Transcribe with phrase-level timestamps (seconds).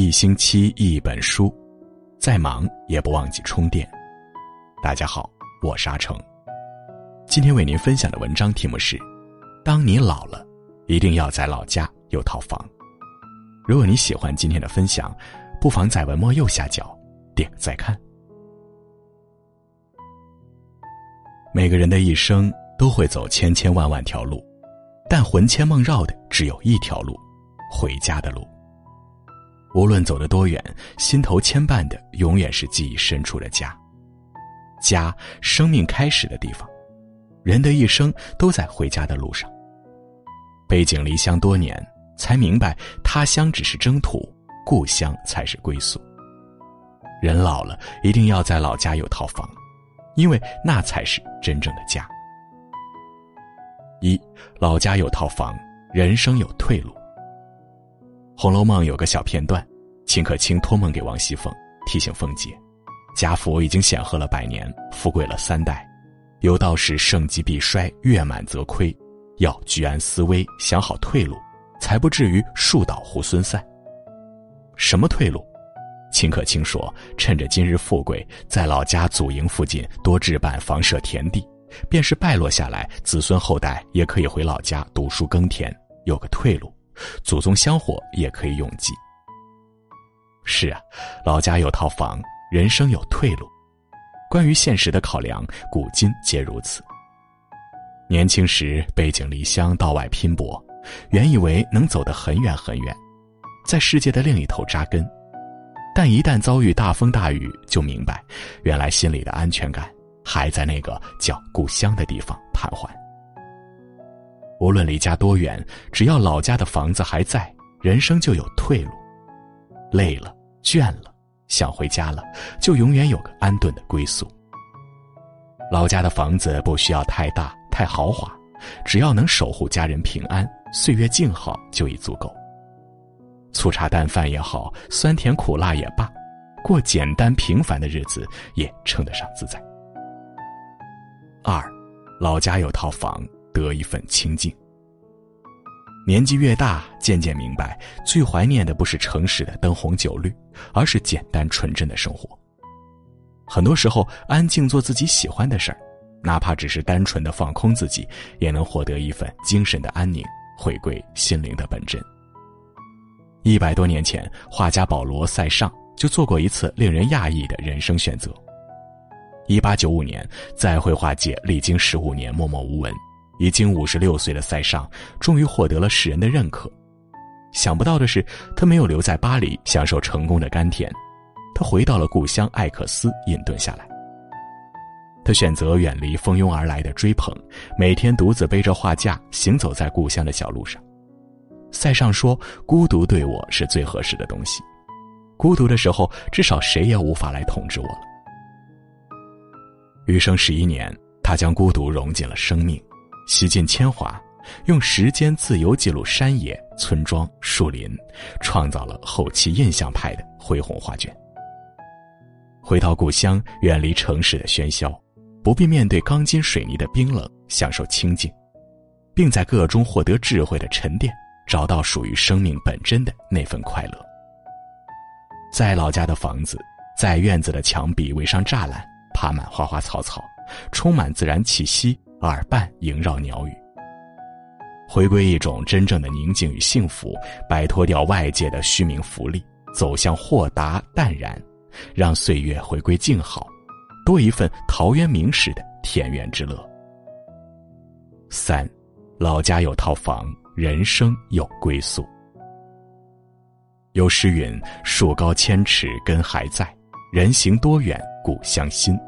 [0.00, 1.52] 一星期一本书，
[2.20, 3.84] 再忙也不忘记充电。
[4.80, 5.28] 大家好，
[5.60, 6.16] 我是阿成。
[7.26, 8.96] 今天为您分享的文章题目是：
[9.64, 10.46] 当你老了，
[10.86, 12.64] 一定要在老家有套房。
[13.66, 15.12] 如果你喜欢今天的分享，
[15.60, 16.96] 不妨在文末右下角
[17.34, 17.98] 点个再看。
[21.52, 24.40] 每个人的一生都会走千千万万条路，
[25.10, 27.18] 但魂牵梦绕的只有一条路——
[27.68, 28.46] 回家的路。
[29.74, 30.62] 无论走得多远，
[30.96, 33.76] 心头牵绊的永远是记忆深处的家。
[34.80, 36.68] 家，生命开始的地方。
[37.42, 39.50] 人的一生都在回家的路上。
[40.68, 41.74] 背井离乡多年，
[42.16, 44.20] 才明白他乡只是征途，
[44.66, 46.00] 故乡才是归宿。
[47.22, 49.48] 人老了，一定要在老家有套房，
[50.14, 52.08] 因为那才是真正的家。
[54.00, 54.20] 一，
[54.60, 55.56] 老家有套房，
[55.92, 56.92] 人生有退路。
[58.40, 59.66] 《红楼梦》有个小片段，
[60.06, 61.52] 秦可卿托梦给王熙凤，
[61.86, 62.56] 提醒凤姐，
[63.16, 65.84] 贾府已经显赫了百年，富贵了三代，
[66.38, 68.96] 有道是盛极必衰，月满则亏，
[69.38, 71.36] 要居安思危，想好退路，
[71.80, 73.60] 才不至于树倒猢狲散。
[74.76, 75.44] 什么退路？
[76.12, 81.44] 秦可卿说，趁着今日富贵，在老家祖营附近多置办房舍田地，
[81.90, 86.72] 便是败落下来，子孙后代也可以回老家读书耕田，有个退路。
[87.22, 88.92] 祖宗香火也可以永继。
[90.44, 90.80] 是啊，
[91.24, 93.46] 老家有套房，人生有退路。
[94.30, 96.82] 关于现实的考量，古今皆如此。
[98.08, 100.62] 年轻时背井离乡到外拼搏，
[101.10, 102.96] 原以为能走得很远很远，
[103.66, 105.06] 在世界的另一头扎根，
[105.94, 108.22] 但一旦遭遇大风大雨，就明白，
[108.62, 109.90] 原来心里的安全感
[110.24, 112.88] 还在那个叫故乡的地方徘徊。
[114.60, 118.90] 无论离家多远，只要老家的房子还在，人生就有退路。
[119.92, 121.14] 累了、倦了，
[121.46, 122.22] 想回家了，
[122.60, 124.28] 就永远有个安顿的归宿。
[125.70, 128.30] 老家的房子不需要太大、太豪华，
[128.84, 132.34] 只要能守护家人平安、岁月静好就已足够。
[133.52, 136.10] 粗茶淡饭也好，酸甜苦辣也罢，
[136.62, 139.62] 过简单平凡的日子也称得上自在。
[141.44, 141.62] 二，
[142.20, 143.22] 老家有套房。
[143.58, 144.54] 得一份清静。
[146.06, 150.32] 年纪越大，渐渐明白，最怀念的不是城市的灯红酒绿，
[150.72, 152.28] 而是简单纯真的生活。
[153.46, 155.78] 很多时候，安静做自己喜欢的事儿，
[156.22, 158.08] 哪怕只是单纯的放空自己，
[158.38, 160.24] 也能获得一份精神的安宁，
[160.58, 162.02] 回归心灵的本真。
[163.42, 168.32] 一百多年前，画家保罗·塞尚就做过一次令人讶异的人生选择。
[169.46, 170.26] 一八九五年，
[170.56, 172.92] 在绘画界历经十五年默默无闻。
[173.38, 174.88] 已经五十六岁的塞尚，
[175.20, 176.70] 终于获得了世人的认可。
[177.52, 180.92] 想不到的是，他没有留在巴黎享受成功的甘甜，
[181.54, 183.88] 他回到了故乡艾克斯隐遁下来。
[185.24, 187.34] 他选择远离蜂拥而来的追捧，
[187.78, 190.82] 每天独自背着画架行走在故乡的小路上。
[191.70, 194.62] 塞尚说：“孤独对我是最合适的东西，
[195.36, 198.00] 孤独的时候，至少谁也无法来统治我了。”
[200.06, 200.90] 余生十一年，
[201.22, 202.82] 他将孤独融进了生命。
[203.28, 204.18] 洗尽铅华，
[204.64, 207.86] 用时间自由记录山野、村庄、树林，
[208.40, 211.14] 创造了后期印象派的恢宏画卷。
[212.62, 214.98] 回到故乡，远离城市的喧嚣，
[215.44, 218.32] 不必面对钢筋水泥的冰冷，享受清静，
[219.14, 221.12] 并在个中获得智慧的沉淀，
[221.46, 224.06] 找到属于生命本真的那份快乐。
[225.52, 226.58] 在老家的房子，
[226.98, 230.24] 在院子的墙壁围上栅栏，爬满花花草草，
[230.72, 231.98] 充满自然气息。
[232.20, 233.52] 耳畔萦绕鸟语，
[234.88, 237.14] 回归一种真正的宁静与幸福，
[237.48, 239.40] 摆脱掉外界的虚名浮利，
[239.72, 241.40] 走向豁达淡然，
[241.94, 243.46] 让岁月回归静好，
[244.04, 246.68] 多一份陶渊明式的田园之乐。
[248.30, 248.68] 三，
[249.16, 250.26] 老家有套房，
[250.56, 252.04] 人生有归宿。
[253.92, 256.68] 有诗云：“树高千尺根还在，
[257.12, 258.98] 人行多远故乡心。”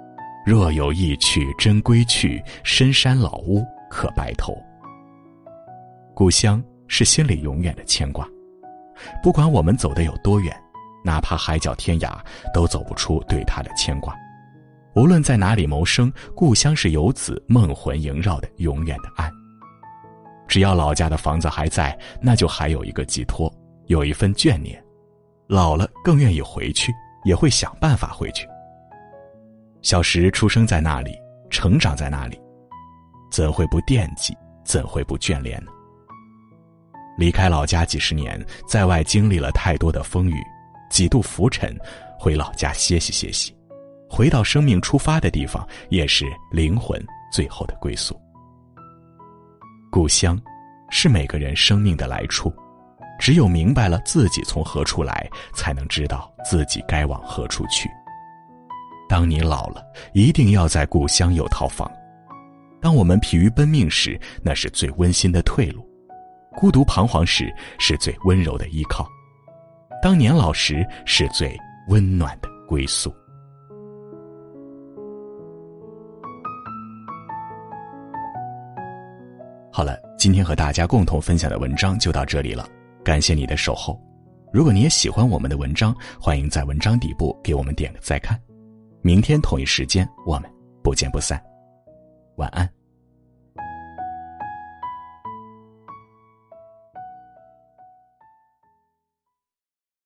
[0.45, 4.57] 若有意去真归去，深山老屋可白头。
[6.15, 8.27] 故乡是心里永远的牵挂，
[9.23, 10.55] 不管我们走的有多远，
[11.05, 12.19] 哪怕海角天涯，
[12.53, 14.15] 都走不出对他的牵挂。
[14.95, 19.31] 无论在哪里谋生，故乡是游子梦魂萦绕的永远的岸。
[20.49, 23.53] 只要老家的房子还在，那就还有一个寄托，
[23.87, 24.83] 有一份眷念。
[25.47, 26.93] 老了更愿意回去，
[27.25, 28.49] 也会想办法回去。
[29.83, 31.17] 小时出生在那里，
[31.49, 32.39] 成长在那里，
[33.31, 34.37] 怎会不惦记？
[34.63, 35.73] 怎会不眷恋呢？
[37.19, 40.41] 离开老家几十年，在外经历了太多的风雨，
[40.91, 41.77] 几度浮沉，
[42.19, 43.57] 回老家歇息歇息，
[44.09, 48.21] 回到生命出发的地方，也是灵魂最后的归宿。
[49.91, 50.41] 故乡，
[50.91, 52.53] 是每个人生命的来处。
[53.19, 57.91] 只有明白了自己从何处来，才能知道自己该往何处去。
[59.11, 61.91] 当你老了，一定要在故乡有套房。
[62.81, 65.83] 当我们疲于奔命时，那是最温馨的退路；
[66.57, 69.05] 孤独彷徨时，是最温柔的依靠。
[70.01, 71.59] 当年老时，是最
[71.89, 73.13] 温暖的归宿。
[79.73, 82.65] 好了，今天和大家共同分享的文章就到这里了。
[83.03, 84.01] 感谢你的守候，
[84.53, 88.41] 如果你也喜欢我们的文章，欢迎在文章底部给我们点个再看。
[89.03, 90.51] 明天同一时间，我们
[90.83, 91.43] 不见不散。
[92.37, 92.69] 晚安。